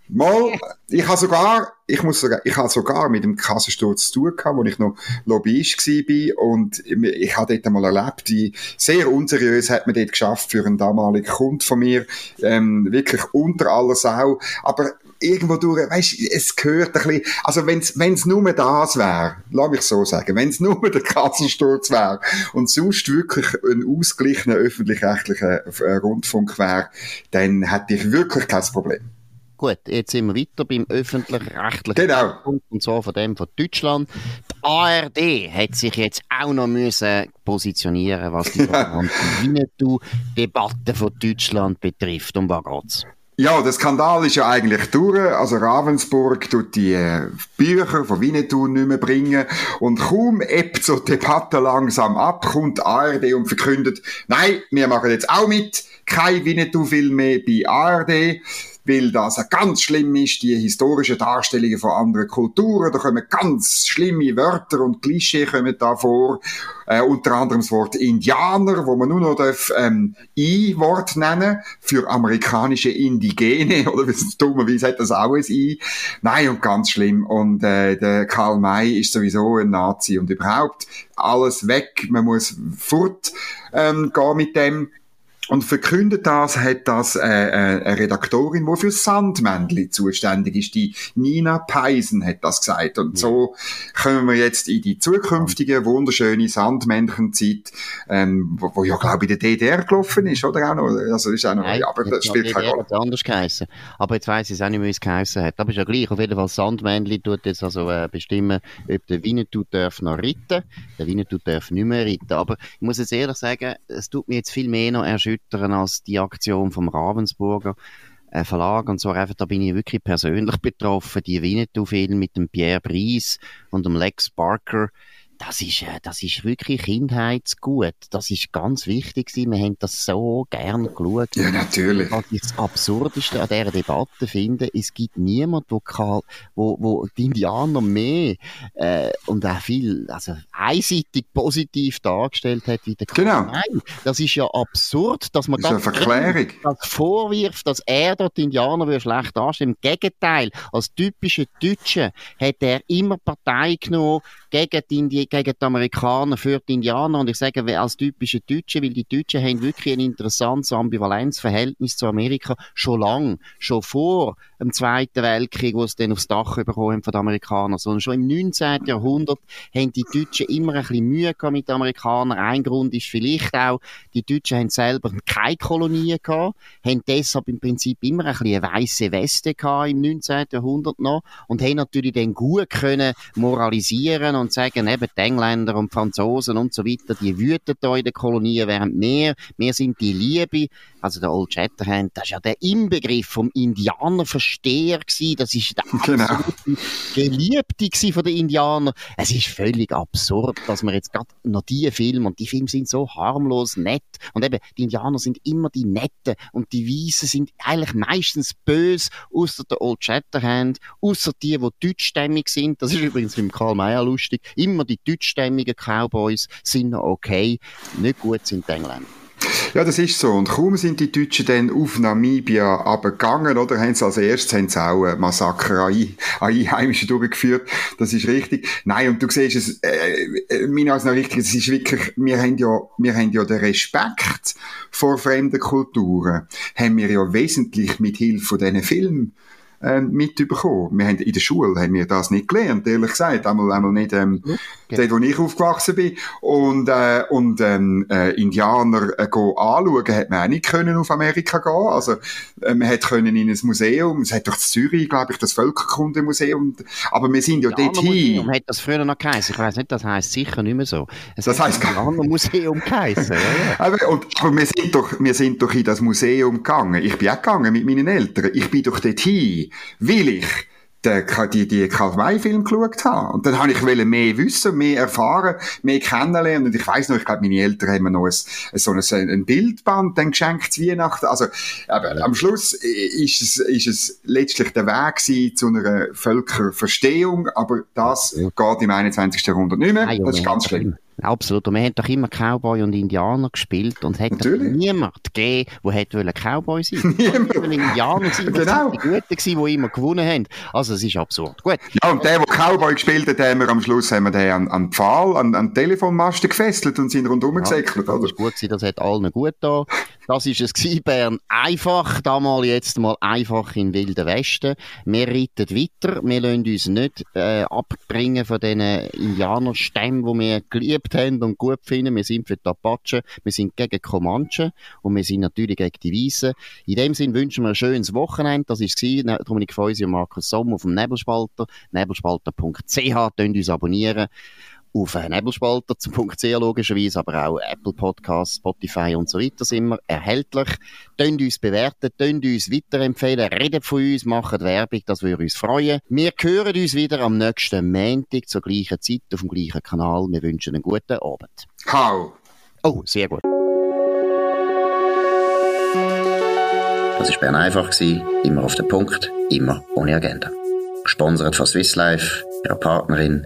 Mal, 0.08 0.60
ich 0.88 1.08
habe 1.08 1.18
sogar, 1.18 1.74
ich 1.88 2.04
muss 2.04 2.22
sagen, 2.22 2.40
ich 2.44 2.56
habe 2.56 2.70
sogar 2.70 3.10
mit 3.10 3.24
dem 3.24 3.36
Kassensturz 3.36 4.12
zu 4.12 4.20
tun 4.20 4.36
gehabt, 4.36 4.56
wo 4.56 4.64
ich 4.64 4.78
noch 4.78 4.96
Lobbyist 5.26 5.88
war 5.88 6.44
und 6.44 6.84
ich 6.86 7.36
habe 7.36 7.56
dort 7.56 7.66
einmal 7.66 7.86
erlebt, 7.86 8.30
wie 8.30 8.54
sehr 8.78 9.12
unseriös 9.12 9.72
hat 9.72 9.88
man 9.88 9.96
dort 9.96 10.12
geschafft 10.12 10.52
für 10.52 10.64
einen 10.64 10.78
damaligen 10.78 11.26
Kunden 11.26 11.62
von 11.62 11.80
mir, 11.80 12.06
ähm, 12.44 12.92
wirklich 12.92 13.24
unter 13.32 13.72
aller 13.72 13.96
Sau, 13.96 14.40
aber 14.62 14.92
irgendwo 15.20 15.58
durch, 15.58 15.90
weißt, 15.90 16.20
es 16.32 16.56
gehört 16.56 16.96
ein 16.96 17.04
bisschen, 17.04 17.22
also 17.44 17.66
wenn's, 17.66 17.98
wenn's 17.98 18.26
nur 18.26 18.54
das 18.54 18.98
wäre, 18.98 19.38
lass 19.52 19.70
mich 19.70 19.82
so 19.82 20.06
sagen, 20.06 20.36
wenn's 20.36 20.60
nur 20.66 20.90
der 20.90 21.02
Kassensturz 21.02 21.90
wäre 21.90 22.20
und 22.54 22.70
sonst 22.70 23.10
wirklich 23.10 23.48
ein 23.64 23.84
ausgeglichener 23.88 24.56
öffentlich-rechtlicher 24.56 25.66
äh, 25.66 25.96
Rundfunk 25.98 26.58
wäre, 26.60 26.90
dann 27.32 27.64
hätte 27.64 27.96
ich 27.96 28.12
wirklich 28.12 28.48
kein 28.48 28.64
Problem. 28.64 29.00
Gut, 29.58 29.80
jetzt 29.88 30.12
sind 30.12 30.28
wir 30.28 30.36
weiter 30.36 30.66
beim 30.66 30.86
öffentlich-rechtlichen 30.90 32.08
genau. 32.08 32.34
Punkt, 32.44 32.66
und 32.70 32.84
zwar 32.84 33.02
von 33.02 33.14
dem 33.14 33.38
von 33.38 33.48
Deutschland. 33.56 34.10
Die 34.52 34.56
ARD 34.62 35.50
hat 35.50 35.76
sich 35.76 35.96
jetzt 35.96 36.24
auch 36.30 36.52
noch 36.52 36.68
müssen 36.68 37.32
positionieren, 37.46 38.34
was 38.34 38.52
die 38.52 38.68
Winnetou-Debatte 38.68 40.94
von 40.94 41.14
Deutschland 41.18 41.80
betrifft. 41.80 42.36
Um 42.36 42.50
was 42.50 42.64
geht's? 42.64 43.06
Ja, 43.38 43.62
der 43.62 43.74
Skandal 43.74 44.26
ist 44.26 44.36
ja 44.36 44.48
eigentlich 44.48 44.92
durch. 44.92 45.20
Also 45.20 45.58
Ravensburg 45.58 46.50
tut 46.50 46.74
die 46.76 46.94
äh, 46.94 47.28
Bücher 47.58 48.06
von 48.06 48.22
Winnetou 48.22 48.68
nicht 48.68 48.88
mehr 48.88 48.98
bringen. 48.98 49.46
Und 49.82 50.00
kaum 50.00 50.42
ebbt 50.42 50.86
so 50.86 51.00
die 51.00 51.18
Debatte 51.18 51.60
langsam 51.60 52.16
ab, 52.16 52.46
kommt 52.46 52.86
ARD 52.86 53.34
und 53.34 53.48
verkündet, 53.48 54.02
nein, 54.28 54.62
wir 54.72 54.88
machen 54.88 55.10
jetzt 55.10 55.30
auch 55.30 55.50
mit. 55.50 55.84
Kein 56.06 56.46
Winnetou-Film 56.46 57.14
mehr 57.14 57.40
bei 57.46 57.68
ARD 57.68 58.40
weil 58.86 59.12
das 59.12 59.44
ganz 59.50 59.82
schlimm 59.82 60.16
ist, 60.16 60.44
die 60.44 60.56
historischen 60.56 61.18
Darstellungen 61.18 61.80
von 61.80 61.92
anderen 61.92 62.28
Kulturen, 62.28 62.92
da 62.92 63.00
kommen 63.00 63.24
ganz 63.30 63.88
schlimme 63.88 64.36
Wörter 64.36 64.82
und 64.82 65.02
Klischee 65.02 65.46
kommen 65.46 65.76
da 65.78 65.96
vor, 65.96 66.40
äh, 66.86 67.02
unter 67.02 67.34
anderem 67.34 67.62
das 67.62 67.72
Wort 67.72 67.96
Indianer, 67.96 68.86
wo 68.86 68.96
man 68.96 69.10
nur 69.10 69.20
noch 69.20 69.36
darf, 69.36 69.72
ähm, 69.76 70.16
I-Wort 70.38 71.16
nennen, 71.16 71.62
für 71.80 72.10
amerikanische 72.10 72.90
Indigene, 72.90 73.92
oder 73.92 74.14
dummerweise 74.38 74.88
hat 74.88 75.00
das 75.00 75.12
auch 75.12 75.34
ein 75.34 75.44
I. 75.50 75.80
Nein, 76.22 76.50
und 76.50 76.62
ganz 76.62 76.92
schlimm. 76.92 77.26
Und 77.26 77.64
äh, 77.64 77.98
der 77.98 78.26
Karl 78.28 78.60
May 78.60 79.00
ist 79.00 79.14
sowieso 79.14 79.58
ein 79.58 79.72
Nazi 79.72 80.20
und 80.20 80.30
überhaupt 80.30 80.88
alles 81.16 81.68
weg, 81.68 82.08
man 82.10 82.26
muss 82.26 82.56
fort 82.78 83.34
ähm, 83.74 84.12
gehen 84.14 84.38
mit 84.38 84.56
dem. 84.56 84.90
Und 85.48 85.64
verkündet 85.64 86.26
das 86.26 86.58
hat 86.58 86.88
das 86.88 87.16
äh, 87.16 87.22
äh, 87.22 87.84
eine 87.84 88.00
Redaktorin, 88.00 88.66
die 88.66 88.80
für 88.80 88.92
Sandmännli 88.92 89.90
zuständig 89.90 90.56
ist. 90.56 90.76
Die 90.76 90.96
Nina 91.14 91.60
Peisen 91.60 92.26
hat 92.26 92.44
das 92.44 92.60
gesagt. 92.60 92.98
Und 92.98 93.14
ja. 93.14 93.22
so 93.22 93.56
kommen 93.96 94.28
wir 94.28 94.36
jetzt 94.36 94.68
in 94.68 94.82
die 94.82 94.98
zukünftige 94.98 95.86
wunderschöne 95.86 96.50
Sandmännchenzeit, 96.50 97.72
ähm, 98.10 98.58
wo, 98.60 98.72
wo 98.76 98.84
ja 98.84 98.98
glaube 98.98 99.26
ich 99.26 99.32
in 99.32 99.40
der 99.40 99.50
DDR 99.50 99.84
gelaufen 99.84 100.26
ist, 100.28 100.44
oder 100.44 100.72
auch 100.72 100.76
noch? 100.76 100.88
Also 101.12 101.32
ist 101.32 101.46
auch 101.46 101.56
noch, 101.56 101.64
Nein, 101.64 101.84
aber 101.84 102.04
das 102.06 102.26
spielt 102.26 102.52
keine 102.52 102.70
Rolle. 102.70 102.86
anders 102.92 103.24
geheißen. 103.24 103.68
Aber 104.00 104.16
jetzt 104.16 104.28
weiss 104.28 104.50
ich 104.50 104.56
es 104.56 104.62
auch 104.62 104.70
nicht, 104.70 104.82
wie 104.82 104.90
es 104.90 105.00
geheißen 105.00 105.44
hat. 105.44 105.60
Aber 105.60 105.70
ist 105.70 105.76
ja 105.76 105.84
gleich. 105.84 106.10
Auf 106.10 106.20
jeden 106.20 106.36
Fall 106.36 106.48
Sandmännli 106.48 107.20
tut 107.20 107.46
jetzt 107.46 107.64
also 107.64 107.90
äh, 107.90 108.10
bestimmen, 108.12 108.60
ob 108.90 109.08
der 109.08 109.24
Winnetou 109.24 109.64
darf 109.70 110.02
noch 110.02 110.18
reiten. 110.18 110.64
Der 110.98 111.08
Winnetou 111.08 111.38
darf 111.44 111.70
nicht 111.70 111.86
mehr 111.86 112.06
reiten. 112.06 112.34
Aber 112.34 112.58
ich 112.60 112.82
muss 112.82 112.98
jetzt 112.98 113.14
ehrlich 113.14 113.38
sagen, 113.38 113.76
es 113.88 114.10
tut 114.10 114.28
mir 114.28 114.36
jetzt 114.36 114.52
viel 114.52 114.70
mehr 114.70 114.92
noch 114.92 115.06
erschüttern, 115.06 115.35
erschüttern 115.36 115.74
als 115.74 116.04
die 116.04 116.20
Aktion 116.20 116.72
vom 116.72 116.90
Ravensburger 116.90 117.76
äh, 118.32 118.44
Verlag. 118.44 118.90
Und 118.90 119.00
zwar 119.00 119.16
einfach, 119.16 119.36
da 119.36 119.46
bin 119.46 119.62
ich 119.62 119.74
wirklich 119.74 120.04
persönlich 120.04 120.58
betroffen. 120.62 121.24
Die 121.24 121.42
Winnetou-Film 121.42 122.18
mit 122.18 122.36
dem 122.36 122.50
Pierre 122.50 122.82
Brice 122.82 123.40
und 123.72 123.86
dem 123.86 123.96
Lex 123.96 124.30
Barker 124.30 124.90
das 125.38 125.62
ist, 125.62 125.82
äh, 125.84 126.00
das 126.02 126.24
ist 126.24 126.44
wirklich 126.44 126.84
Kindheitsgut. 126.84 127.96
Das 128.10 128.32
ist 128.32 128.52
ganz 128.52 128.88
wichtig 128.88 129.28
gewesen. 129.28 129.52
Wir 129.52 129.60
haben 129.60 129.76
das 129.80 130.06
so 130.06 130.46
gern 130.50 130.86
geschaut. 130.94 131.36
Ja, 131.36 131.52
natürlich. 131.52 132.12
Was 132.12 132.26
ich 132.32 132.42
das 132.42 132.58
Absurdeste 132.58 133.42
an 133.42 133.48
dieser 133.48 133.72
Debatte 133.72 134.28
finde, 134.28 134.70
es 134.74 134.94
gibt 134.94 135.18
niemanden, 135.18 135.70
wo, 135.70 135.82
wo, 136.56 136.78
wo 136.80 137.08
die 137.18 137.26
Indianer 137.26 137.82
mehr 137.82 138.36
äh, 138.76 139.12
und 139.26 139.46
auch 139.46 139.60
viel, 139.60 140.10
also 140.10 140.36
einseitig 140.52 141.26
positiv 141.34 142.00
dargestellt 142.00 142.68
hat 142.68 142.82
wie 142.86 142.96
der 142.96 143.08
Karl 143.08 143.26
Genau. 143.26 143.42
Nein, 143.52 143.82
das 144.04 144.20
ist 144.20 144.36
ja 144.36 144.46
absurd, 144.46 145.36
dass 145.36 145.48
man 145.48 145.62
das, 145.62 145.82
Verklärung. 145.82 146.48
Das 146.64 146.78
vorwirft, 146.82 147.68
dass 147.68 147.80
er 147.86 148.16
dort 148.16 148.38
die 148.38 148.44
Indianer 148.44 149.00
schlecht 149.00 149.36
darstellen. 149.36 149.72
Im 149.72 149.78
Gegenteil, 149.82 150.52
als 150.72 150.94
typischer 150.94 151.46
Deutsche 151.62 152.12
hat 152.40 152.58
er 152.60 152.82
immer 152.88 153.18
Partei 153.18 153.78
genommen 153.80 154.22
gegen 154.50 154.82
die, 154.90 155.25
gegen 155.30 155.54
die 155.60 155.66
Amerikaner, 155.66 156.38
für 156.38 156.60
die 156.60 156.74
Indianer. 156.74 157.20
Und 157.20 157.30
ich 157.30 157.38
sage, 157.38 157.80
als 157.80 157.98
typische 157.98 158.40
Deutsche, 158.40 158.82
weil 158.82 158.92
die 158.92 159.06
Deutschen 159.06 159.44
haben 159.44 159.62
wirklich 159.62 159.94
ein 159.94 160.00
interessantes 160.00 160.72
Ambivalenzverhältnis 160.72 161.98
zu 161.98 162.08
Amerika 162.08 162.56
schon 162.74 163.02
lang, 163.02 163.40
schon 163.60 163.82
vor 163.82 164.36
dem 164.60 164.72
Zweiten 164.72 165.22
Weltkrieg, 165.22 165.76
wo 165.76 165.86
sie 165.86 165.96
dann 165.98 166.12
aufs 166.12 166.28
Dach 166.28 166.56
bekommen 166.56 167.04
von 167.04 167.12
den 167.12 167.20
Amerikanern, 167.20 167.78
sondern 167.78 168.02
schon 168.02 168.14
im 168.16 168.28
19. 168.28 168.86
Jahrhundert 168.86 169.40
haben 169.74 169.92
die 169.92 170.06
Deutschen 170.14 170.48
immer 170.48 170.74
ein 170.74 170.82
bisschen 170.82 171.08
Mühe 171.08 171.34
gehabt 171.34 171.54
mit 171.54 171.68
den 171.68 171.76
Amerikanern. 171.76 172.38
Ein 172.38 172.64
Grund 172.64 172.94
ist 172.94 173.08
vielleicht 173.08 173.54
auch, 173.54 173.80
die 174.14 174.24
Deutschen 174.24 174.60
haben 174.60 174.70
selber 174.70 175.12
keine 175.26 175.58
Kolonien 175.58 176.20
gehabt, 176.22 176.58
haben 176.86 177.02
deshalb 177.08 177.48
im 177.48 177.60
Prinzip 177.60 177.98
immer 178.02 178.26
ein 178.26 178.32
bisschen 178.32 178.64
eine 178.64 178.74
weisse 178.74 179.12
Weste 179.12 179.54
gehabt 179.54 179.90
im 179.90 180.02
19. 180.02 180.46
Jahrhundert 180.52 181.00
noch 181.00 181.22
und 181.48 181.62
haben 181.62 181.76
natürlich 181.76 182.14
dann 182.14 182.34
gut 182.34 182.70
können 182.70 183.14
moralisieren 183.36 184.36
und 184.36 184.54
sagen, 184.54 184.88
eben 184.88 185.08
die 185.18 185.22
Engländer 185.22 185.76
und 185.76 185.94
Franzosen 185.94 186.58
und 186.58 186.74
so 186.74 186.86
weiter, 186.86 187.16
die 187.16 187.38
wüten 187.38 187.76
da 187.80 187.96
in 187.96 188.04
den 188.04 188.14
Kolonien, 188.14 188.68
während 188.68 189.00
wir, 189.00 189.36
wir 189.58 189.74
sind 189.74 190.00
die 190.00 190.14
Liebe, 190.14 190.68
also 191.06 191.20
der 191.20 191.32
Old 191.32 191.54
Shatterhand, 191.54 192.12
das 192.16 192.24
ist 192.24 192.30
ja 192.32 192.40
der 192.40 192.60
Inbegriff 192.64 193.28
vom 193.28 193.52
Indianerversteher 193.54 194.98
gewesen, 194.98 195.36
das 195.38 195.54
ist 195.54 195.78
der 195.78 195.84
genau. 196.04 196.40
Geliebte 197.14 198.12
von 198.12 198.24
den 198.24 198.38
Indianern. 198.38 198.94
Es 199.16 199.30
ist 199.30 199.48
völlig 199.48 199.92
absurd, 199.92 200.58
dass 200.66 200.82
man 200.82 200.96
jetzt 200.96 201.14
gerade 201.14 201.28
noch 201.44 201.62
diese 201.62 201.92
Filme, 201.92 202.28
und 202.28 202.40
die 202.40 202.48
Filme 202.48 202.68
sind 202.68 202.90
so 202.90 203.08
harmlos 203.08 203.78
nett, 203.78 204.02
und 204.34 204.44
eben, 204.44 204.58
die 204.80 204.84
Indianer 204.84 205.20
sind 205.20 205.38
immer 205.44 205.70
die 205.70 205.86
Netten, 205.86 206.34
und 206.52 206.74
die 206.74 206.88
Weißen 206.88 207.28
sind 207.28 207.52
eigentlich 207.60 207.94
meistens 207.94 208.56
böse, 208.66 209.12
außer 209.32 209.64
der 209.70 209.82
Old 209.82 210.04
Shatterhand, 210.04 210.80
außer 211.02 211.34
die, 211.40 211.60
die 211.60 211.70
deutschstämmig 211.88 212.48
sind, 212.48 212.82
das 212.82 212.94
ist 212.94 213.02
übrigens 213.02 213.38
mit 213.38 213.54
Karl 213.54 213.76
May 213.76 213.96
lustig, 214.04 214.42
immer 214.56 214.86
die 214.86 215.00
deutschstämmigen 215.06 215.76
Cowboys 215.76 216.48
sind 216.64 216.90
noch 216.90 217.04
okay, 217.04 217.60
nicht 218.00 218.20
gut 218.22 218.48
sind 218.48 218.68
die 218.68 218.72
Engländer. 218.72 219.25
Ja, 219.74 219.84
das 219.84 220.00
ist 220.00 220.20
so. 220.20 220.32
Und 220.32 220.48
kaum 220.48 220.78
sind 220.78 221.02
die 221.02 221.12
Deutschen 221.12 221.46
dann 221.46 221.70
auf 221.70 222.00
Namibia 222.00 222.78
abgegangen, 222.78 223.58
oder? 223.58 223.78
Haben 223.80 223.94
sie 223.94 224.06
als 224.06 224.18
erstes 224.18 224.54
haben 224.54 224.70
sie 224.70 224.82
auch 224.82 225.04
ein 225.04 225.20
Massaker 225.20 225.88
an, 225.88 226.16
Einheimischen 226.40 227.10
durchgeführt. 227.10 227.68
Das 227.98 228.14
ist 228.14 228.28
richtig. 228.28 228.68
Nein, 228.86 229.10
und 229.10 229.22
du 229.22 229.30
siehst 229.30 229.58
es, 229.58 229.80
äh, 229.84 230.44
äh 230.48 230.68
meine 230.68 230.94
als 230.94 231.04
noch 231.04 231.12
richtig, 231.12 231.40
es 231.40 231.54
ist 231.54 231.68
wirklich, 231.68 232.14
wir 232.16 232.42
haben 232.42 232.58
ja, 232.58 232.80
wir 232.98 233.16
haben 233.16 233.32
ja 233.32 233.44
den 233.44 233.58
Respekt 233.58 234.56
vor 234.92 235.18
fremden 235.18 235.60
Kulturen, 235.60 236.48
haben 236.76 236.98
wir 236.98 237.12
ja 237.12 237.34
wesentlich 237.34 238.00
mit 238.00 238.18
Hilfe 238.18 238.46
von 238.46 238.60
diesen 238.60 238.82
Filmen 238.82 239.34
äh, 239.86 240.02
mitbekommen. 240.02 240.98
Wir 240.98 241.08
haben 241.08 241.18
in 241.18 241.32
der 241.32 241.40
Schule 241.40 241.80
haben 241.80 241.94
wir 241.94 242.06
das 242.06 242.32
nicht 242.32 242.48
gelernt, 242.48 242.88
ehrlich 242.88 243.12
gesagt. 243.12 243.46
Einmal, 243.46 243.72
einmal 243.72 243.92
nicht 243.92 244.14
ähm, 244.14 244.42
ja. 244.90 244.98
dort, 244.98 245.12
wo 245.12 245.18
ich 245.18 245.38
aufgewachsen 245.38 245.96
bin. 245.96 246.18
Und, 246.42 246.90
äh, 246.90 247.24
und 247.30 247.62
ähm, 247.62 248.06
äh, 248.10 248.32
Indianer 248.42 249.18
äh, 249.18 249.24
anschauen, 249.24 250.08
hat 250.08 250.30
man 250.30 250.44
auch 250.44 250.48
nicht 250.48 250.66
können 250.66 250.98
auf 250.98 251.12
Amerika 251.12 251.60
gehen. 251.60 251.72
Also 251.72 252.14
äh, 252.62 252.74
man 252.74 252.88
hätte 252.88 253.08
können 253.08 253.36
in 253.36 253.50
ein 253.50 253.60
Museum, 253.64 254.22
es 254.22 254.34
hat 254.34 254.48
doch 254.48 254.56
in 254.56 254.60
Zürich, 254.60 255.10
glaube 255.10 255.34
ich, 255.34 255.40
das 255.40 255.54
Völkerkundemuseum. 255.54 256.76
Aber 257.12 257.32
wir 257.32 257.42
sind 257.42 257.64
ja 257.64 257.70
dort 257.70 257.98
hin. 257.98 258.50
Hat 258.52 258.64
das 258.66 258.80
früher 258.80 259.06
noch 259.06 259.18
geheißen. 259.18 259.54
Ich 259.54 259.60
weiß 259.60 259.76
nicht, 259.78 259.92
das 259.92 260.04
heisst 260.04 260.32
sicher 260.32 260.64
nicht 260.64 260.76
mehr 260.76 260.86
so. 260.86 261.08
Es 261.36 261.46
das 261.46 261.60
heisst 261.60 261.82
gar 261.82 262.12
nicht. 262.12 262.30
Museum 262.30 262.80
geheißen. 262.80 263.36
ja, 263.36 263.40
ja. 263.40 263.80
Aber, 263.80 264.08
und, 264.10 264.26
aber 264.40 264.56
wir 264.56 264.66
sind 264.66 264.94
doch, 264.94 265.20
wir 265.20 265.34
sind 265.34 265.62
doch 265.62 265.74
in 265.74 265.84
das 265.84 266.02
Museum 266.02 266.58
gegangen. 266.58 267.04
Ich 267.04 267.18
bin 267.18 267.30
auch 267.30 267.36
gegangen 267.36 267.72
mit 267.72 267.86
meinen 267.86 268.08
Eltern. 268.08 268.50
Ich 268.54 268.70
bin 268.72 268.84
doch 268.84 269.00
dort 269.00 269.20
hin, 269.20 269.70
weil 270.00 270.30
ich 270.30 270.48
die, 271.54 271.68
die 271.68 271.88
Karl-May-Film 271.88 272.64
geschaut 272.64 273.06
habe. 273.06 273.34
Und 273.34 273.46
dann 273.46 273.60
habe 273.60 273.72
ich 273.72 273.82
mehr 273.82 274.38
wissen, 274.38 274.78
mehr 274.78 275.02
erfahren, 275.02 275.56
mehr 275.84 276.00
kennenlernen. 276.00 276.68
Und 276.68 276.76
ich 276.76 276.86
weiß 276.86 277.10
noch, 277.10 277.18
ich 277.18 277.26
glaube, 277.26 277.42
meine 277.42 277.62
Eltern 277.62 277.90
haben 277.90 278.04
mir 278.04 278.12
noch 278.12 278.26
ein, 278.26 278.32
so 278.32 278.92
ein, 278.92 279.30
ein 279.30 279.46
Bildband 279.46 280.18
dann 280.18 280.32
geschenkt 280.32 280.74
zu 280.74 280.82
Weihnachten. 280.82 281.26
Also, 281.26 281.46
aber 281.88 282.24
am 282.24 282.34
Schluss 282.34 282.74
ist 282.74 283.42
es, 283.42 283.58
ist 283.58 283.88
es 283.88 284.20
letztlich 284.24 284.72
der 284.74 284.86
Weg 284.86 285.18
gewesen 285.18 285.56
zu 285.56 285.68
einer 285.68 286.08
Völkerverstehung, 286.14 287.50
aber 287.50 287.84
das 287.94 288.36
ja. 288.38 288.50
geht 288.50 288.82
im 288.82 288.90
21. 288.90 289.46
Jahrhundert 289.46 289.80
nicht 289.80 289.94
mehr. 289.94 290.08
Das 290.08 290.38
ist 290.38 290.46
ganz 290.46 290.66
schlimm. 290.66 290.98
Absolut. 291.22 291.68
Und 291.68 291.76
wir 291.76 291.84
haben 291.84 291.96
doch 291.96 292.08
immer 292.10 292.28
Cowboy 292.28 292.82
und 292.82 292.94
Indianer 292.94 293.50
gespielt 293.50 294.04
und 294.04 294.20
hat 294.20 294.34
niemand 294.44 295.24
gegeben, 295.24 295.70
der 295.84 295.92
hätte 295.92 296.34
Cowboy 296.34 296.84
sein 296.84 297.04
wollen. 297.18 297.72
Indianer 297.72 298.32
sein, 298.32 298.52
genau. 298.52 298.90
die 298.92 298.98
Guten 298.98 299.24
gewesen, 299.30 299.66
die 299.66 299.74
immer 299.74 299.90
gewonnen 299.90 300.28
haben. 300.28 300.48
Also, 300.74 300.94
es 300.94 301.04
ist 301.04 301.16
absurd. 301.16 301.64
Gut. 301.64 301.80
Ja, 302.04 302.12
und 302.12 302.24
der, 302.24 302.40
der 302.40 302.48
Cowboy 302.48 302.94
gespielt 302.94 303.28
hat, 303.28 303.40
haben 303.40 303.60
wir 303.60 303.70
am 303.70 303.82
Schluss 303.82 304.12
haben 304.12 304.24
wir 304.24 304.32
den 304.32 304.52
an, 304.52 304.68
an 304.68 304.92
Pfahl, 304.92 305.38
an, 305.38 305.56
an 305.56 305.74
Telefonmasten 305.74 306.50
gefesselt 306.50 307.00
und 307.00 307.10
sind 307.10 307.28
rundherum 307.28 307.56
ja, 307.56 307.62
gesäckelt, 307.62 308.10
oder? 308.10 308.20
Das 308.20 308.32
ist 308.32 308.36
gut 308.36 308.54
das 308.70 308.84
hat 308.84 309.00
allen 309.00 309.32
gut 309.32 309.56
da. 309.62 309.86
Das 310.28 310.48
ist 310.48 310.60
es 310.60 310.74
gewesen, 310.74 311.04
Bern. 311.04 311.38
Einfach, 311.48 312.20
da 312.20 312.40
mal 312.40 312.66
jetzt 312.66 312.98
mal 312.98 313.16
einfach 313.22 313.76
in 313.76 313.94
Wilden 313.94 314.26
Westen. 314.26 314.74
Wir 315.06 315.28
reiten 315.28 315.70
weiter. 315.70 316.22
Wir 316.24 316.42
lassen 316.42 316.66
uns 316.66 316.88
nicht 316.88 317.24
äh, 317.36 317.62
abbringen 317.70 318.44
von 318.44 318.60
diesen 318.60 318.82
Indianerstämmen, 318.82 320.26
die 320.26 320.40
wir 320.40 320.62
geliebt 320.68 321.14
haben 321.14 321.44
und 321.44 321.60
gut 321.60 321.82
finden. 321.84 322.16
Wir 322.16 322.24
sind 322.24 322.48
für 322.48 322.58
die 322.58 322.66
Apachen, 322.66 323.22
wir 323.44 323.52
sind 323.52 323.76
gegen 323.76 324.02
Comanchen 324.02 324.72
und 325.04 325.16
wir 325.16 325.24
sind 325.24 325.42
natürlich 325.42 325.78
gegen 325.78 326.00
die 326.02 326.26
Weißen. 326.26 326.54
In 326.88 326.96
dem 326.96 327.14
Sinn 327.14 327.36
wünschen 327.36 327.64
wir 327.64 327.70
ein 327.70 327.76
schönes 327.76 328.12
Wochenende. 328.16 328.66
Das 328.66 328.80
war 328.80 328.86
es. 328.86 329.46
Dominik 329.46 329.74
Feusi 329.74 330.06
und 330.06 330.12
Markus 330.12 330.50
Sommer 330.50 330.76
auf 330.76 330.82
dem 330.82 330.96
Nebelspalter. 330.96 331.68
Nebelspalter.ch. 331.92 333.36
Könnt 333.38 333.58
uns 333.58 333.70
abonnieren 333.70 334.28
auf 334.96 335.16
nebelspalter.ch 335.16 336.44
logischerweise, 336.60 337.20
aber 337.20 337.48
auch 337.48 337.60
Apple 337.60 337.94
Podcasts, 337.94 338.56
Spotify 338.56 339.16
und 339.16 339.30
so 339.30 339.40
weiter 339.40 339.66
sind 339.66 339.90
wir 339.90 340.00
erhältlich. 340.08 340.70
Tönt 341.18 341.42
uns 341.42 341.60
bewerten, 341.60 342.10
tönt 342.18 342.46
uns 342.46 342.72
weiterempfehlen, 342.72 343.54
redet 343.54 343.86
von 343.86 344.02
uns, 344.02 344.26
macht 344.26 344.62
Werbung, 344.62 345.02
das 345.06 345.22
würde 345.22 345.44
uns 345.44 345.56
freuen. 345.56 346.00
Wir 346.08 346.32
hören 346.40 346.76
uns 346.76 346.94
wieder 346.94 347.20
am 347.20 347.38
nächsten 347.38 347.92
Montag 347.92 348.48
zur 348.48 348.62
gleichen 348.62 349.02
Zeit 349.02 349.22
auf 349.34 349.42
dem 349.42 349.50
gleichen 349.50 349.84
Kanal. 349.84 350.28
Wir 350.30 350.42
wünschen 350.42 350.74
einen 350.76 350.84
guten 350.84 351.20
Abend. 351.20 351.66
Hau! 351.92 352.34
Oh, 352.84 353.02
sehr 353.06 353.28
gut. 353.28 353.42
Das 357.18 357.32
war 357.32 357.40
Bern 357.40 357.56
einfach, 357.56 357.90
immer 358.44 358.64
auf 358.64 358.76
den 358.76 358.88
Punkt, 358.88 359.32
immer 359.50 359.84
ohne 359.96 360.16
Agenda. 360.16 360.52
Gesponsert 361.04 361.56
von 361.56 361.66
Swiss 361.66 361.96
Life, 361.96 362.44
ihrer 362.64 362.76
Partnerin 362.76 363.46